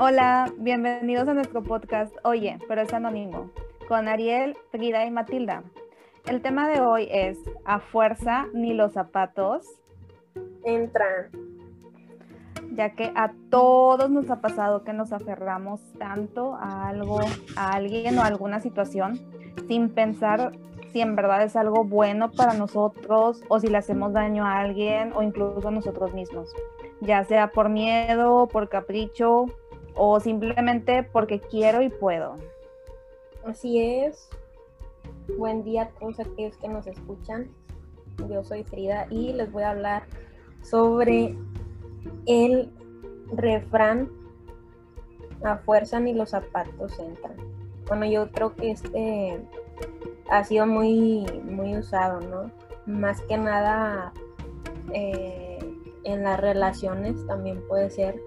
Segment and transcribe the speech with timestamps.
[0.00, 3.50] Hola, bienvenidos a nuestro podcast Oye, pero es anónimo,
[3.88, 5.64] con Ariel, Frida y Matilda.
[6.24, 9.66] El tema de hoy es A fuerza ni los zapatos
[10.62, 11.32] entran.
[12.74, 17.18] Ya que a todos nos ha pasado que nos aferramos tanto a algo,
[17.56, 19.18] a alguien o a alguna situación
[19.66, 20.52] sin pensar
[20.92, 25.12] si en verdad es algo bueno para nosotros o si le hacemos daño a alguien
[25.12, 26.54] o incluso a nosotros mismos,
[27.00, 29.46] ya sea por miedo, por capricho
[29.98, 32.36] o simplemente porque quiero y puedo.
[33.44, 34.30] Así es.
[35.36, 37.50] Buen día a todos aquellos que nos escuchan.
[38.28, 40.04] Yo soy Frida y les voy a hablar
[40.62, 41.36] sobre
[42.26, 42.70] el
[43.32, 44.10] refrán
[45.44, 47.36] a fuerza ni los zapatos entran.
[47.86, 49.40] Bueno, yo creo que este
[50.30, 52.50] ha sido muy, muy usado, ¿no?
[52.86, 54.12] Más que nada
[54.92, 55.58] eh,
[56.04, 58.20] en las relaciones también puede ser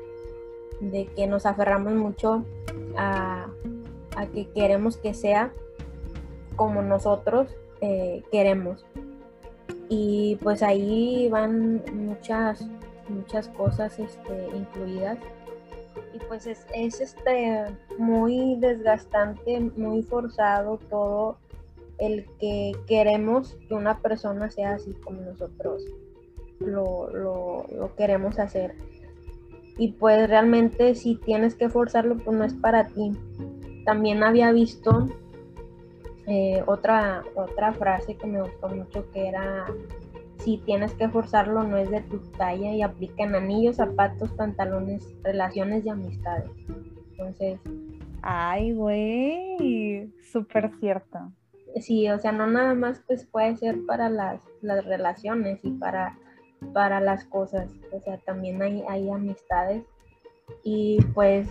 [0.81, 2.43] de que nos aferramos mucho
[2.97, 3.47] a,
[4.33, 5.51] que queremos que sea
[6.55, 7.47] como nosotros
[7.81, 8.85] eh, queremos.
[9.89, 12.65] Y pues ahí van muchas,
[13.09, 15.17] muchas cosas este, incluidas.
[16.13, 17.65] Y pues es, este,
[17.97, 21.37] muy desgastante, muy forzado todo
[21.97, 25.83] el que queremos que una persona sea así como nosotros
[26.59, 28.75] lo, lo queremos hacer
[29.77, 33.11] y pues realmente si tienes que forzarlo pues no es para ti.
[33.85, 35.09] También había visto
[36.27, 39.65] eh, otra, otra frase que me gustó mucho que era
[40.37, 45.15] si tienes que forzarlo no es de tu talla y aplica en anillos, zapatos, pantalones,
[45.23, 46.49] relaciones y amistades.
[47.11, 47.59] Entonces...
[48.23, 51.31] Ay, güey, súper cierto.
[51.79, 56.17] Sí, o sea, no nada más pues puede ser para las, las relaciones y para
[56.73, 57.69] para las cosas.
[57.91, 59.83] O sea, también hay, hay amistades
[60.63, 61.47] y pues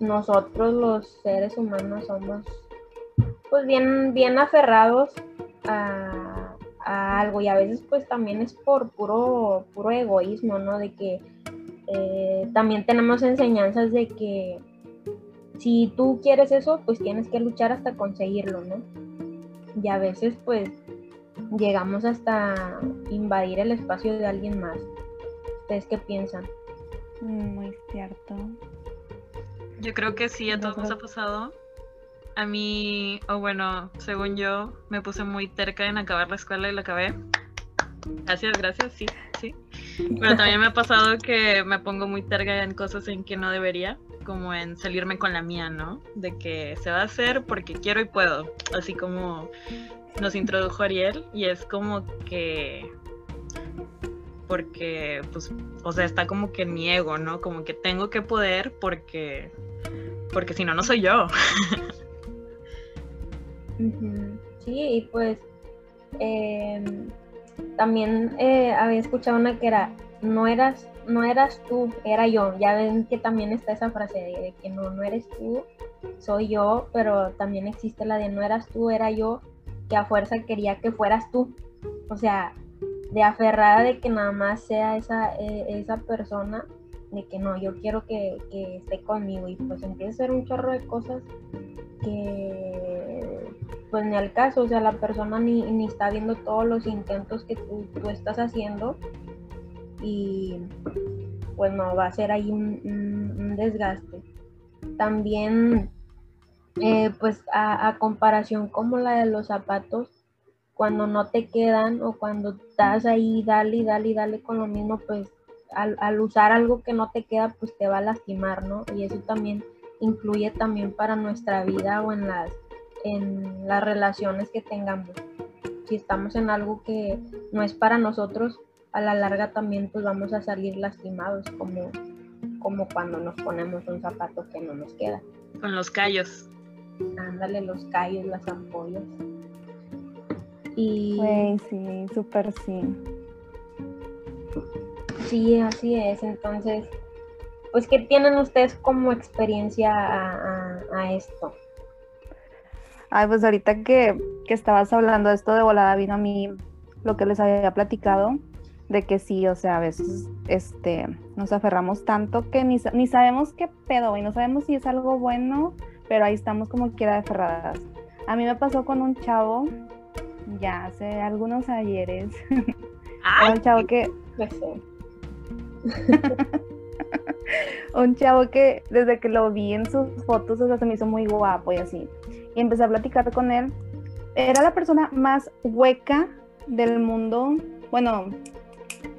[0.00, 2.44] nosotros los seres humanos somos
[3.50, 5.10] pues bien, bien aferrados
[5.66, 10.78] a, algo y a veces pues también es por puro, puro egoísmo, ¿no?
[10.78, 11.20] De que
[11.86, 14.58] eh, también tenemos enseñanzas de que
[15.58, 18.76] si tú quieres eso, pues tienes que luchar hasta conseguirlo, ¿no?
[19.82, 20.70] Y a veces pues
[21.58, 24.78] llegamos hasta invadir el espacio de alguien más.
[25.62, 26.46] ¿Ustedes qué piensan?
[27.20, 28.36] Mm, muy cierto.
[29.80, 31.52] Yo creo que sí, a todos nos ha pasado.
[32.36, 36.72] A mí, o bueno, según yo, me puse muy terca en acabar la escuela y
[36.72, 37.14] la acabé.
[38.24, 39.06] Gracias, gracias, sí,
[39.40, 39.54] sí.
[40.20, 43.50] Pero también me ha pasado que me pongo muy terca en cosas en que no
[43.50, 46.00] debería, como en salirme con la mía, ¿no?
[46.14, 48.54] De que se va a hacer porque quiero y puedo.
[48.76, 49.50] Así como
[50.20, 52.90] nos introdujo Ariel y es como que
[54.48, 55.52] porque pues
[55.84, 59.52] o sea está como que mi ego no como que tengo que poder porque
[60.32, 61.26] porque si no no soy yo.
[64.64, 65.38] Sí y pues
[66.18, 67.10] em,
[67.76, 72.74] también eh, había escuchado una que era no eras no eras tú era yo ya
[72.74, 75.64] ven que también está esa frase de que no no eres tú
[76.18, 79.40] soy yo pero también existe la de no eras tú era yo
[79.88, 81.54] que a fuerza quería que fueras tú.
[82.08, 82.52] O sea,
[83.12, 86.66] de aferrada de que nada más sea esa, e, esa persona,
[87.10, 90.72] de que no, yo quiero que, esté conmigo y pues empieza a ser un chorro
[90.72, 91.22] de cosas
[92.02, 93.48] que
[93.90, 97.44] pues ni al caso, o sea, la persona ni, ni está viendo todos los intentos
[97.44, 98.98] que tú, estás haciendo
[100.02, 100.58] y
[101.56, 104.20] pues no, va a ser ahí un desgaste.
[104.98, 105.90] También
[106.80, 110.08] eh, pues a, comparación como la de los zapatos,
[110.74, 115.28] cuando no te quedan o cuando estás ahí, dale dale dale con lo mismo, pues
[115.72, 118.84] al, usar algo que no te queda, pues te va a lastimar, ¿no?
[118.94, 119.64] Y eso también
[120.00, 122.50] incluye también para nuestra vida o en las,
[123.04, 125.10] en las relaciones que tengamos.
[125.88, 127.18] Si estamos en algo que
[127.52, 128.60] no es para nosotros,
[128.92, 131.90] a la larga también pues vamos a salir lastimados, como,
[132.60, 135.20] como cuando nos ponemos un zapato que no nos queda.
[135.60, 136.48] Con los callos.
[137.18, 139.02] Ándale, los callos, las ampollas.
[140.76, 141.18] Y.
[141.68, 142.82] sí, súper sí.
[145.26, 146.22] Sí, así es.
[146.22, 146.88] Entonces,
[147.72, 151.54] pues, ¿qué tienen ustedes como experiencia a, esto?
[153.10, 156.50] Ay, pues ahorita que, que, estabas hablando de esto de volada, vino a mí
[157.04, 158.36] lo que les había platicado,
[158.88, 161.06] de que sí, o sea, a veces este,
[161.36, 165.18] nos aferramos tanto que ni, ni sabemos qué pedo, y no sabemos si es algo
[165.18, 165.74] bueno
[166.08, 167.80] pero ahí estamos como quiera de ferradas.
[168.26, 169.68] A mí me pasó con un chavo,
[170.60, 174.10] ya hace algunos ayeres, un chavo que...
[177.94, 181.06] un chavo que desde que lo vi en sus fotos, o sea, se me hizo
[181.06, 182.08] muy guapo y así.
[182.54, 183.72] Y empecé a platicar con él.
[184.34, 186.28] Era la persona más hueca
[186.66, 187.56] del mundo.
[187.90, 188.26] Bueno,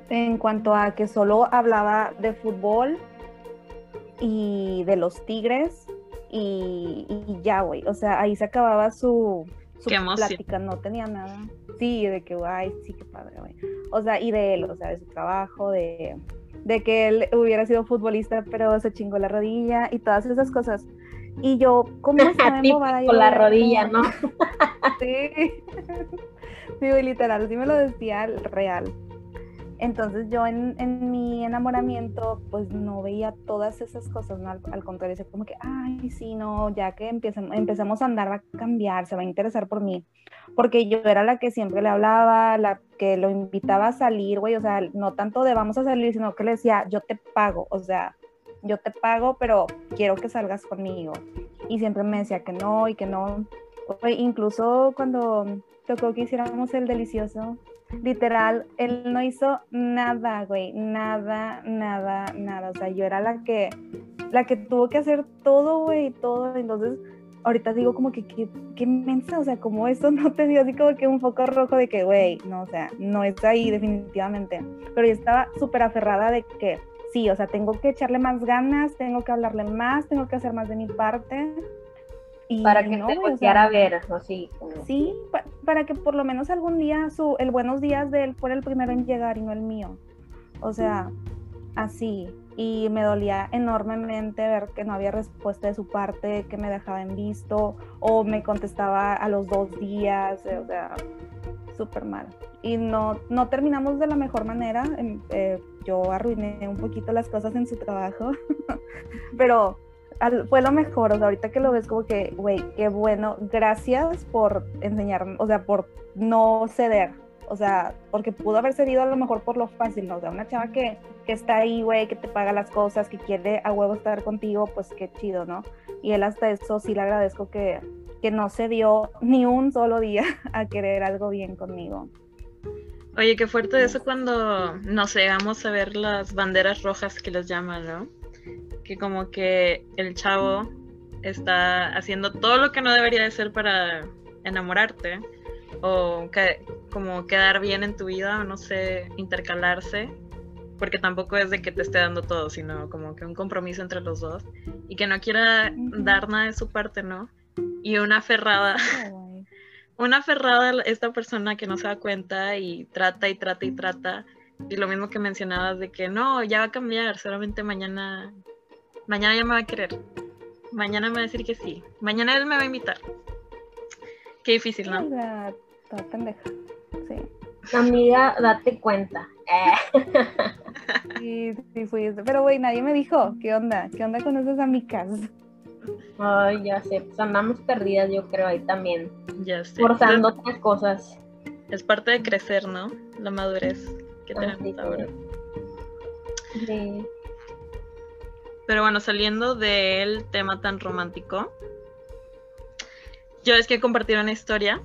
[0.10, 2.98] en cuanto a que solo hablaba de fútbol
[4.20, 5.88] y de los tigres
[6.30, 7.84] y, y ya, güey.
[7.88, 9.46] O sea, ahí se acababa su,
[9.80, 11.38] su plática, no tenía nada.
[11.78, 13.56] Sí, de que, ay, sí, qué padre, güey.
[13.92, 16.18] O sea, y de él, o sea, de su trabajo, de,
[16.66, 20.86] de que él hubiera sido futbolista, pero se chingó la rodilla y todas esas cosas.
[21.42, 23.06] Y yo, ¿cómo estaba embobada?
[23.06, 24.04] Con la rodilla, ¿no?
[25.00, 25.32] sí.
[26.80, 28.94] sí, literal, sí me lo decía real.
[29.80, 30.76] Entonces yo en,
[31.10, 34.50] mi enamoramiento pues no veía todas esas cosas, ¿no?
[34.50, 38.36] al, contrario, es como que, ay, sí, no, ya que empecemos, empecemos a andar va
[38.36, 40.04] a cambiar, se va a interesar por mí,
[40.54, 44.56] porque yo era la que siempre le hablaba, la que lo invitaba a salir, güey,
[44.56, 47.66] o sea, no tanto de vamos a salir, sino que le decía, yo te pago,
[47.70, 48.18] o sea,
[48.62, 51.14] yo te pago, pero quiero que salgas conmigo.
[51.70, 53.46] Y siempre me decía que no y que no.
[54.06, 55.46] incluso cuando
[55.96, 57.58] tocó que hiciéramos el delicioso,
[58.04, 62.70] literal, él no hizo nada, güey, nada, nada, nada.
[62.70, 63.72] O sea, yo era la que,
[64.32, 66.56] la que tuvo que hacer todo, güey, todo.
[66.56, 67.00] Entonces,
[67.44, 70.76] ahorita digo como que, qué, qué mensa, o sea, como eso no te dio así
[70.76, 74.64] como que un foco rojo de que, güey, no, o sea, no está ahí definitivamente.
[74.94, 76.78] Pero yo estaba súper aferrada de que,
[77.14, 80.54] sí, o sea, tengo que echarle más ganas, tengo que hablarle más, tengo que hacer
[80.54, 81.52] más de mi parte
[82.64, 84.50] para que no, te volteara a ver, así.
[84.86, 85.14] Sí,
[85.66, 88.64] para que por lo menos algún día su, el buenos días de él fuera el
[88.64, 89.98] primero en llegar y no el mío.
[90.62, 91.12] O sea,
[91.76, 92.28] así.
[92.58, 97.02] Y me dolía enormemente ver que no había respuesta de su parte, que me dejaba
[97.02, 100.96] en visto o me contestaba a los dos días, o sea,
[101.78, 102.28] súper mal.
[102.62, 104.84] Y no, no terminamos de la mejor manera.
[104.98, 108.32] Em, eh, yo arruiné un poquito las cosas en su trabajo,
[109.38, 109.78] pero
[110.50, 114.26] fue lo mejor, o sea, ahorita que lo ves como que, güey, qué bueno, gracias
[114.26, 117.12] por enseñarme, o sea, por no ceder,
[117.48, 120.18] o sea, porque pudo haber cedido a lo mejor por lo fácil, ¿no?
[120.18, 123.18] O sea, una chava que, que está ahí, güey, que te paga las cosas, que
[123.18, 125.64] quiere a huevo estar contigo, pues qué chido, ¿no?
[126.04, 127.80] Y él hasta eso sí le agradezco que,
[128.22, 130.24] que no se dio ni un solo día
[130.54, 132.10] a querer algo bien conmigo.
[133.18, 137.48] Oye, qué fuerte eso cuando, no sé, vamos a ver las banderas rojas que les
[137.48, 138.19] llaman, ¿no?
[138.84, 140.70] Que como que el chavo
[141.22, 144.06] está haciendo todo lo que no debería de ser para
[144.44, 145.20] enamorarte
[145.82, 150.10] o que, como quedar bien en tu vida o no sé, intercalarse,
[150.78, 154.02] porque tampoco es de que te esté dando todo, sino como que un compromiso entre
[154.02, 154.44] los dos
[154.88, 157.30] y que no quiera dar nada de su parte, ¿no?
[157.84, 158.78] Y una aferrada,
[159.98, 164.26] una aferrada esta persona que no se da cuenta y trata y trata y trata.
[164.70, 168.34] Y lo mismo que mencionabas de que no, ya va a cambiar, solamente mañana
[169.10, 170.00] Mañana ya me va a querer.
[170.72, 171.84] Mañana me va a decir que sí.
[172.00, 172.98] Mañana él me va a invitar.
[174.44, 175.04] Qué difícil, ¿no?
[175.90, 176.44] Toda pendeja.
[177.08, 177.76] Sí.
[177.76, 179.28] Amiga, date cuenta.
[181.20, 182.12] sí, sí fui.
[182.24, 183.34] Pero, güey, nadie me dijo.
[183.42, 183.90] ¿Qué onda?
[183.90, 185.10] ¿Qué onda con esas amigas?
[186.20, 187.02] Ay, ya sé.
[187.02, 189.12] Pues andamos perdidas, yo creo, ahí también.
[189.44, 189.82] Ya sé.
[189.82, 191.18] Forzando otras cosas.
[191.72, 192.92] Es parte de crecer, ¿no?
[193.18, 193.90] La madurez
[194.28, 195.08] que tenemos ahora.
[196.68, 197.04] Sí.
[198.70, 201.52] Pero bueno, saliendo del tema tan romántico,
[203.44, 204.80] yo es que compartir una historia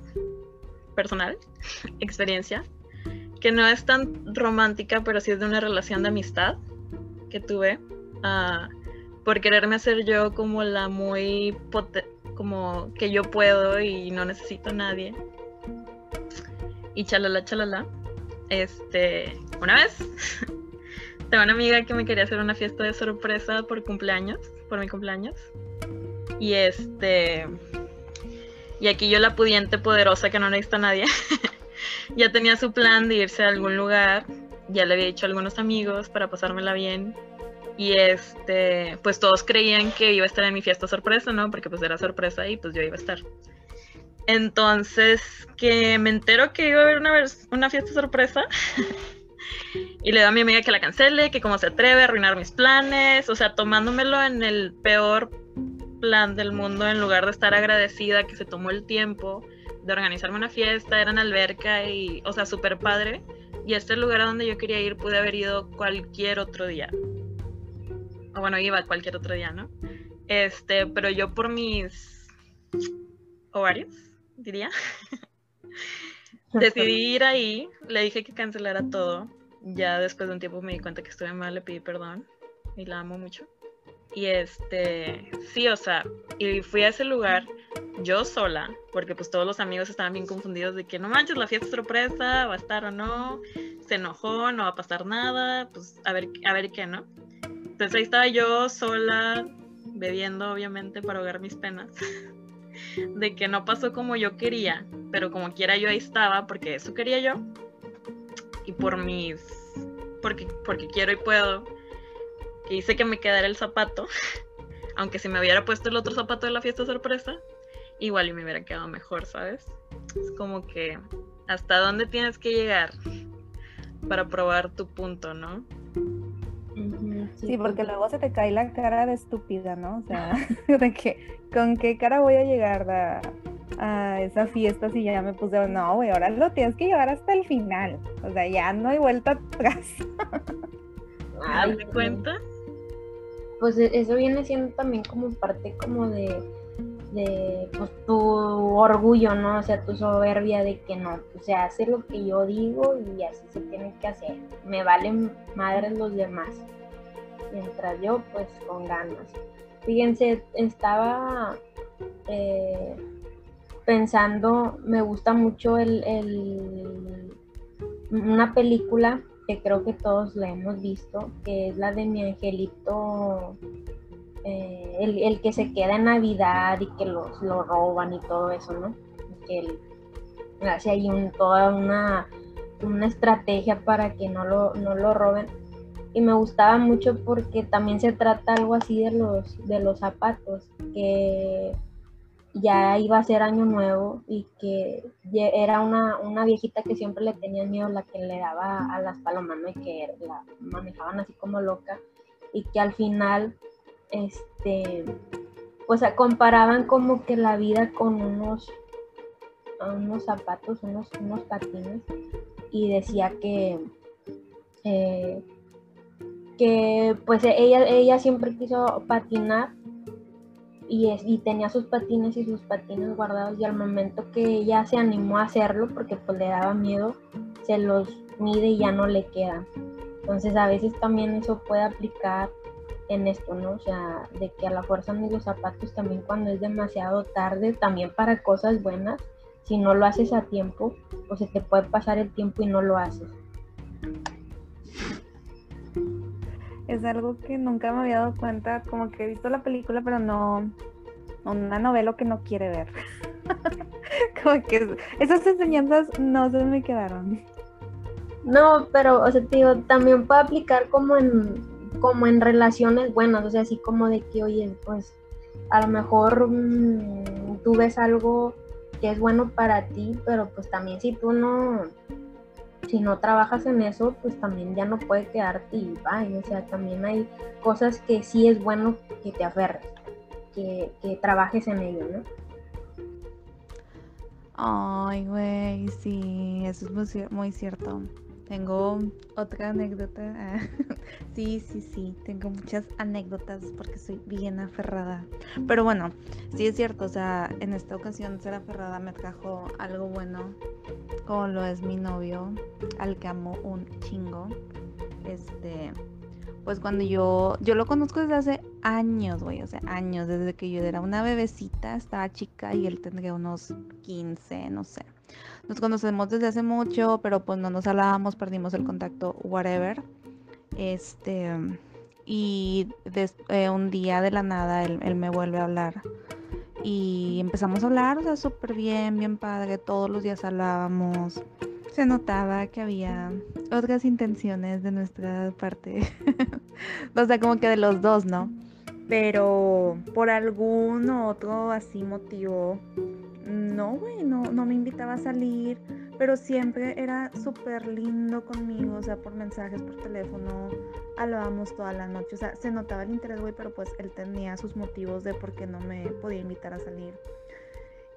[0.95, 1.37] personal,
[1.99, 2.63] experiencia,
[3.39, 6.55] que no es tan romántica, pero sí es de una relación de amistad
[7.29, 7.77] que tuve,
[8.23, 11.55] uh, por quererme hacer yo como la muy,
[12.33, 15.13] como que yo puedo y no necesito a nadie.
[16.95, 17.85] Y chalala, chalala.
[18.49, 19.95] Este, una vez
[21.35, 24.39] tengo una amiga que me quería hacer una fiesta de sorpresa por cumpleaños,
[24.69, 25.35] por mi cumpleaños.
[26.39, 27.45] Y este.
[28.79, 31.03] Y aquí yo, la pudiente poderosa que no necesita a nadie,
[32.15, 34.25] ya tenía su plan de irse a algún lugar.
[34.69, 37.13] Ya le había dicho a algunos amigos para pasármela bien.
[37.75, 41.51] Y este, pues todos creían que iba a estar en mi fiesta sorpresa, ¿no?
[41.51, 43.19] Porque pues era sorpresa y pues yo iba a estar.
[44.25, 45.21] Entonces,
[45.57, 48.45] que me entero que iba a haber una, una fiesta sorpresa.
[50.03, 52.35] Y le digo a mi amiga que la cancele, que como se atreve a arruinar
[52.35, 55.29] mis planes, o sea, tomándomelo en el peor
[55.99, 59.45] plan del mundo en lugar de estar agradecida que se tomó el tiempo
[59.83, 63.23] de organizarme una fiesta, era en alberca y, o sea, súper padre.
[63.67, 66.89] Y este lugar a donde yo quería ir pude haber ido cualquier otro día.
[68.35, 69.69] O bueno, iba cualquier otro día, ¿no?
[70.27, 72.27] Este, pero yo por mis
[73.51, 73.95] ovarios,
[74.37, 74.69] diría,
[76.59, 79.27] decidí ir ahí, le dije que cancelara todo
[79.65, 82.25] ya después de un tiempo me di cuenta que estuve mal, le pedí perdón
[82.77, 83.47] y la amo mucho.
[84.13, 86.05] Y este, sí, o sea,
[86.37, 87.45] y fui a ese lugar
[88.01, 91.47] yo sola, porque pues todos los amigos estaban bien confundidos de que no manches, la
[91.47, 93.41] fiesta sorpresa, va a estar o no,
[93.87, 97.03] se enojó, no va a pasar nada, pues a ver, a ver qué, ¿no?
[97.43, 99.47] Entonces ahí estaba yo sola,
[99.85, 101.89] bebiendo obviamente para ahogar mis penas,
[103.15, 106.93] de que no pasó como yo quería, pero como quiera yo ahí estaba, porque eso
[106.93, 107.41] quería yo,
[108.65, 109.41] y por mis,
[110.21, 111.65] porque, porque quiero y puedo,
[112.67, 114.07] que hice que me quedara el zapato,
[114.95, 117.37] aunque si me hubiera puesto el otro zapato de la fiesta sorpresa,
[117.99, 119.65] igual y me hubiera quedado mejor, ¿sabes?
[120.15, 120.99] Es como que
[121.47, 122.91] hasta dónde tienes que llegar
[124.07, 125.65] para probar tu punto, ¿no?
[127.35, 129.97] Sí, porque luego se te cae la cara de estúpida, ¿no?
[129.97, 130.33] O sea,
[130.67, 133.21] de que, ¿con qué cara voy a llegar a,
[133.79, 137.33] a esa fiesta si ya me puse, no, güey, ahora lo tienes que llevar hasta
[137.33, 137.99] el final.
[138.23, 139.87] O sea, ya no hay vuelta atrás.
[141.77, 142.37] ¿Te cuenta?
[143.59, 146.39] pues e-, eso viene siendo también como parte como de,
[147.13, 149.59] de pues, tu orgullo, ¿no?
[149.59, 153.23] O sea, tu soberbia de que no, o sea, hace lo que yo digo y
[153.23, 154.35] así se tiene que hacer.
[154.65, 156.49] Me valen madres los demás.
[157.53, 159.31] Mientras yo, pues, con ganas.
[159.81, 161.55] Fíjense, estaba
[162.27, 162.95] eh,
[163.85, 167.35] pensando, me gusta mucho el, el,
[168.09, 173.55] una película que creo que todos la hemos visto, que es la de mi angelito,
[174.43, 178.73] eh, el, que se queda en Navidad y que los, lo roban y todo eso,
[178.73, 178.95] ¿no?
[179.47, 179.79] Que él
[180.61, 182.27] hace ahí toda una,
[182.81, 185.47] una estrategia para que no lo, no lo roben.
[186.15, 190.63] Y me gustaba mucho porque también se trata algo así de los, de los zapatos,
[190.93, 191.73] que
[192.53, 195.03] ya iba a ser año nuevo y que
[195.33, 199.17] era una, una, viejita que siempre le tenía miedo, la que le daba a las
[199.17, 199.67] palomas, ¿no?
[199.67, 201.99] Y que la manejaban así como loca
[202.53, 203.53] y que al final,
[204.09, 205.03] este,
[205.85, 208.71] pues comparaban como que la vida con unos,
[209.85, 212.01] unos zapatos, unos, unos patines
[212.71, 213.81] y decía que,
[214.85, 215.43] eh,
[216.57, 219.73] que pues ella, ella siempre quiso patinar
[220.87, 224.97] y, y, tenía sus patines y sus patines guardados y al momento que ella se
[224.97, 227.15] animó a hacerlo porque pues le daba miedo,
[227.63, 228.07] se los
[228.39, 229.65] mide y ya no le queda.
[230.21, 232.49] Entonces a veces también eso puede aplicar
[233.09, 233.71] en esto, ¿no?
[233.71, 237.73] O sea, de que a la fuerza ni los zapatos también cuando es demasiado tarde,
[237.73, 239.21] también para cosas buenas,
[239.63, 240.93] si no lo haces a tiempo,
[241.27, 243.29] pues se te puede pasar el tiempo y no lo haces.
[246.87, 250.19] Es algo que nunca me había dado cuenta, como que he visto la película, pero
[250.19, 250.69] no,
[251.43, 252.87] una novela que no quiere ver.
[254.43, 257.41] como que esas enseñanzas no se me quedaron.
[258.43, 261.61] No, pero, o sea, tío, también puede aplicar como en,
[261.99, 265.13] como en relaciones buenas, o sea, así como de que, oye, pues,
[265.71, 268.53] a lo mejor mm, tú ves algo
[269.01, 271.83] que es bueno para ti, pero pues también si tú no,
[272.87, 277.03] si no trabajas en eso, pues también ya no puede quedarte y o sea, también
[277.05, 277.27] hay
[277.61, 279.85] cosas que sí es bueno que te aferres,
[280.53, 282.23] que, que trabajes en ello, ¿no?
[284.57, 288.01] Ay, güey, sí, eso es muy cierto.
[288.47, 288.99] Tengo
[289.35, 290.59] otra anécdota.
[291.35, 292.15] sí, sí, sí.
[292.25, 295.25] Tengo muchas anécdotas porque soy bien aferrada.
[295.67, 296.11] Pero bueno,
[296.55, 297.05] sí es cierto.
[297.05, 300.53] O sea, en esta ocasión ser aferrada me trajo algo bueno.
[301.25, 302.53] Como lo es mi novio,
[302.99, 304.47] al que amo un chingo.
[305.27, 305.91] Este,
[306.65, 310.69] pues cuando yo, yo lo conozco desde hace años, güey, o sea, años, desde que
[310.69, 313.73] yo era una bebecita, estaba chica y él tendría unos
[314.03, 315.03] 15, no sé.
[315.67, 320.03] Nos conocemos desde hace mucho, pero pues no nos hablábamos, perdimos el contacto, whatever.
[320.77, 321.49] Este,
[322.25, 322.87] y
[323.49, 326.01] eh, un día de la nada él, me vuelve a hablar.
[326.83, 329.79] Y empezamos a hablar, o sea, súper bien, bien padre.
[329.79, 331.41] Todos los días hablábamos.
[331.91, 333.31] Se notaba que había
[333.71, 336.01] otras intenciones de nuestra parte.
[337.15, 338.51] o sea, como que de los dos, ¿no?
[339.07, 342.79] Pero por algún otro así motivo
[343.75, 345.77] no, güey, no, me invitaba a salir,
[346.17, 350.69] pero siempre era súper lindo conmigo, o sea, por mensajes, por teléfono,
[351.17, 354.57] hablábamos toda la noche, o sea, se notaba el interés, güey, pero pues él tenía
[354.57, 357.13] sus motivos de por qué no me podía invitar a salir.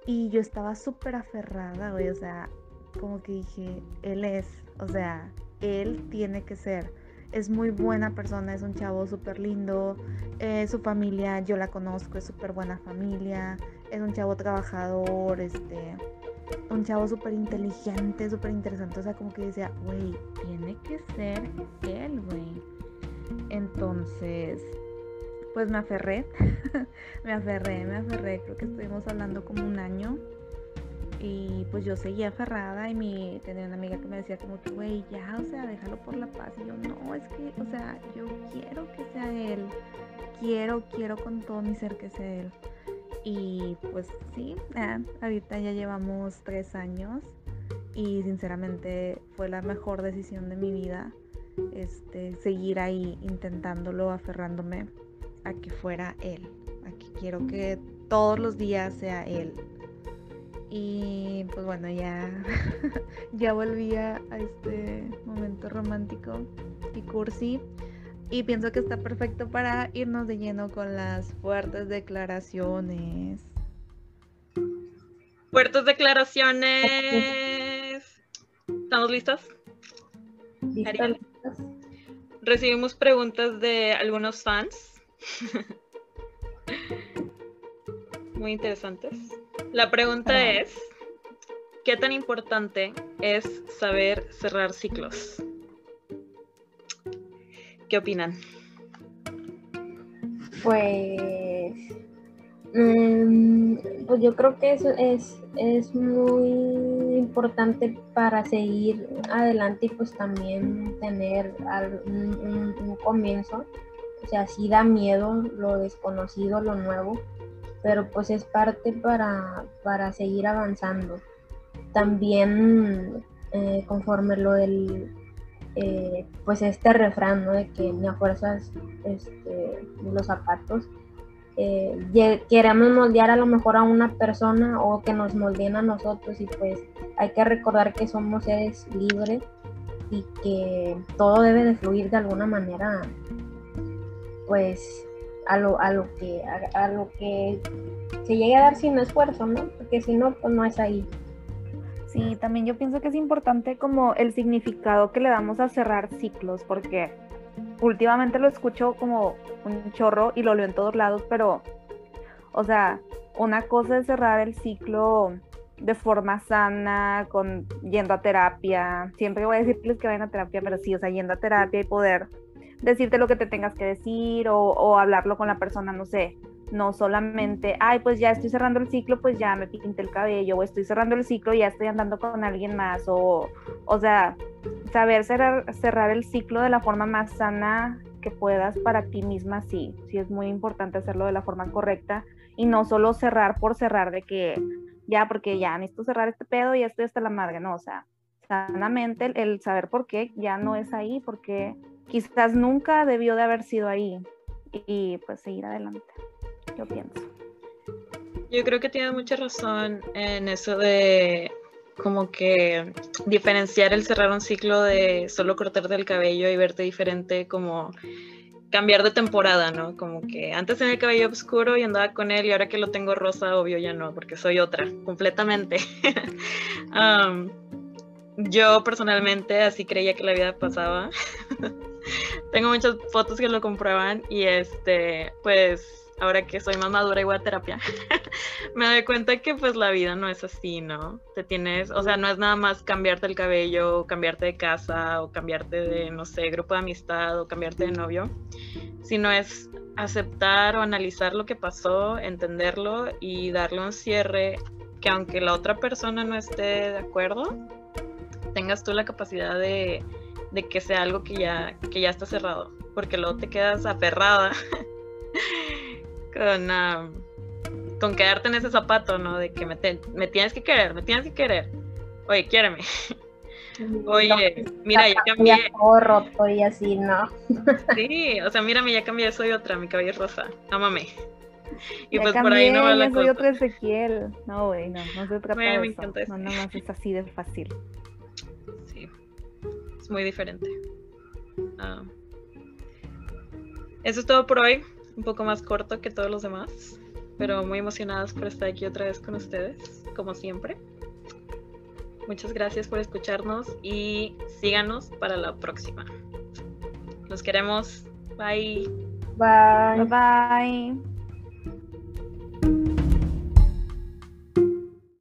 [0.06, 2.48] Y yo estaba súper aferrada, güey, o sea,
[3.00, 4.46] como que dije, él es,
[4.78, 6.90] o sea, él tiene que ser
[7.32, 9.96] es muy buena persona, es un chavo súper lindo,
[10.38, 13.58] eh, su familia yo la conozco, es súper buena familia,
[13.90, 15.96] es un chavo trabajador, este,
[16.70, 20.16] un chavo súper inteligente, súper interesante, o sea, como que decía, güey,
[20.46, 21.42] tiene que ser
[21.82, 22.62] él, güey.
[23.50, 24.60] Entonces,
[25.54, 26.26] pues me aferré,
[27.24, 30.18] me aferré, me aferré, creo que estuvimos hablando como un año
[31.20, 34.70] y pues yo seguía aferrada y mi, tenía una amiga que me decía como que,
[34.70, 36.52] güey, ya, o sea, déjalo por la paz.
[36.58, 39.66] Y yo, no, es que, o sea, yo quiero que sea él.
[40.38, 42.52] Quiero, quiero con todo mi ser que sea él.
[43.24, 44.56] Y pues sí,
[45.20, 47.22] ahorita ya llevamos tres años
[47.94, 51.12] y sinceramente fue la mejor decisión de mi vida.
[51.72, 54.86] Este, seguir ahí intentándolo, aferrándome
[55.44, 56.48] a que fuera él.
[56.86, 59.52] A que quiero que todos los días sea él
[60.70, 62.30] y pues bueno, ya,
[63.32, 66.40] ya volví a, este momento romántico
[66.94, 67.60] y cursi.
[68.30, 73.40] Y pienso que está perfecto para irnos de lleno con las fuertes declaraciones.
[75.50, 78.04] Fuertes declaraciones.
[78.68, 79.48] ¿Estamos listas?
[80.60, 81.16] ¿Listas?
[82.42, 85.00] Recibimos preguntas de algunos fans.
[88.34, 89.18] Muy interesantes.
[89.72, 90.78] La pregunta es,
[91.84, 95.42] ¿qué tan importante es saber cerrar ciclos?
[97.88, 98.34] ¿Qué opinan?
[100.62, 101.72] Pues,
[102.74, 103.76] mm,
[104.06, 110.98] pues yo creo que eso es, es muy importante para seguir adelante y pues también
[111.00, 111.54] tener
[112.06, 113.64] un, un comienzo.
[114.24, 117.20] O sea, sí da miedo lo desconocido, lo nuevo,
[117.82, 121.16] pero pues es parte para, para seguir avanzando.
[121.92, 125.14] También eh, conforme lo del,
[125.76, 127.52] eh, pues este refrán, ¿no?
[127.52, 128.72] De que ni a fuerzas
[129.04, 130.88] este, los zapatos.
[131.56, 136.40] Eh, queremos moldear a lo mejor a una persona o que nos moldeen a nosotros
[136.40, 136.78] y pues
[137.16, 139.42] hay que recordar que somos seres libres
[140.12, 143.02] y que todo debe de fluir de alguna manera
[144.46, 145.04] pues
[145.48, 146.42] a lo, a lo que
[146.74, 147.60] a, lo que
[148.24, 149.68] se llegue a dar sin esfuerzo, ¿no?
[149.78, 151.06] Porque si no, pues no es ahí.
[152.08, 156.08] Sí, también yo pienso que es importante como el significado que le damos a cerrar
[156.08, 157.12] ciclos, porque
[157.80, 161.62] últimamente lo escucho como un chorro y lo leo en todos lados, pero,
[162.52, 163.00] o sea,
[163.36, 165.34] una cosa es cerrar el ciclo
[165.76, 169.12] de forma sana, con yendo a terapia.
[169.16, 171.80] Siempre voy a decirles que vayan a terapia, pero sí, o sea, yendo a terapia
[171.80, 172.28] y poder
[172.80, 176.36] decirte lo que te tengas que decir o, hablarlo con la persona, no sé,
[176.70, 180.56] no solamente, ay, pues ya estoy cerrando el ciclo, pues ya me pinté el cabello,
[180.56, 183.48] o estoy cerrando el ciclo ya estoy andando con alguien más, o,
[183.84, 184.36] o sea,
[184.92, 189.62] saber cerrar, cerrar el ciclo de la forma más sana que puedas para ti misma,
[189.62, 192.24] sí, sí es muy importante hacerlo de la forma correcta
[192.56, 194.60] y no solo cerrar por cerrar de que
[195.06, 197.78] ya, porque ya necesito cerrar este pedo y ya estoy hasta la madre, no, o
[197.78, 198.06] sea,
[198.46, 201.76] sanamente el, el saber por qué ya no es ahí, porque
[202.08, 204.18] quizás nunca debió de haber sido ahí
[204.72, 206.02] y pues seguir adelante.
[206.78, 207.28] Yo pienso.
[208.50, 211.50] Yo creo que tienes mucha razón en eso de
[212.02, 212.92] como que
[213.26, 217.90] diferenciar el cerrar un ciclo de solo cortarte el cabello y verte diferente como
[218.70, 219.96] cambiar de temporada, ¿no?
[219.96, 222.90] Como que antes tenía el cabello oscuro y andaba con él y ahora que lo
[222.90, 225.78] tengo rosa, obvio ya no, porque soy otra, completamente.
[226.88, 227.50] Um,
[228.38, 231.10] yo personalmente así creía que la vida pasaba.
[232.52, 237.24] Tengo muchas fotos que lo comprueban y este, pues ahora que soy más madura y
[237.24, 237.78] voy a terapia,
[238.74, 241.20] me doy cuenta que pues la vida no es así, ¿no?
[241.34, 245.32] Te tienes, o sea, no es nada más cambiarte el cabello, cambiarte de casa o
[245.32, 248.30] cambiarte de, no sé, grupo de amistad o cambiarte de novio,
[249.02, 254.58] sino es aceptar o analizar lo que pasó, entenderlo y darle un cierre
[255.00, 257.56] que aunque la otra persona no esté de acuerdo,
[258.54, 260.04] tengas tú la capacidad de
[260.50, 264.52] de que sea algo que ya, que ya está cerrado, porque luego te quedas aferrada
[266.38, 267.24] con,
[268.00, 269.38] con quedarte en ese zapato, ¿no?
[269.38, 269.76] De que me,
[270.14, 271.70] me tienes que querer, me tienes que querer.
[272.28, 272.78] Oye, quiéreme.
[274.06, 275.56] Oye, mira, ya cambié.
[275.76, 277.28] Todo roto y así, ¿no?
[277.94, 280.46] sí, o sea, mírame, ya cambié, soy otra, mi cabello es rosa.
[280.70, 281.08] Ámame.
[282.10, 284.30] Y pues por ahí no va la soy otra Ezequiel.
[284.46, 286.32] No, güey, no, no se trata de eso.
[286.32, 287.68] No, nada más es así de fácil
[290.08, 290.68] muy diferente.
[291.78, 292.02] Ah.
[294.04, 294.84] Eso es todo por hoy,
[295.18, 297.00] un poco más corto que todos los demás,
[297.36, 300.76] pero muy emocionadas por estar aquí otra vez con ustedes, como siempre.
[302.28, 306.04] Muchas gracias por escucharnos y síganos para la próxima.
[307.28, 308.04] Los queremos.
[308.36, 308.88] Bye.
[309.36, 310.04] Bye.
[310.04, 310.94] Bye.
[310.94, 311.07] bye.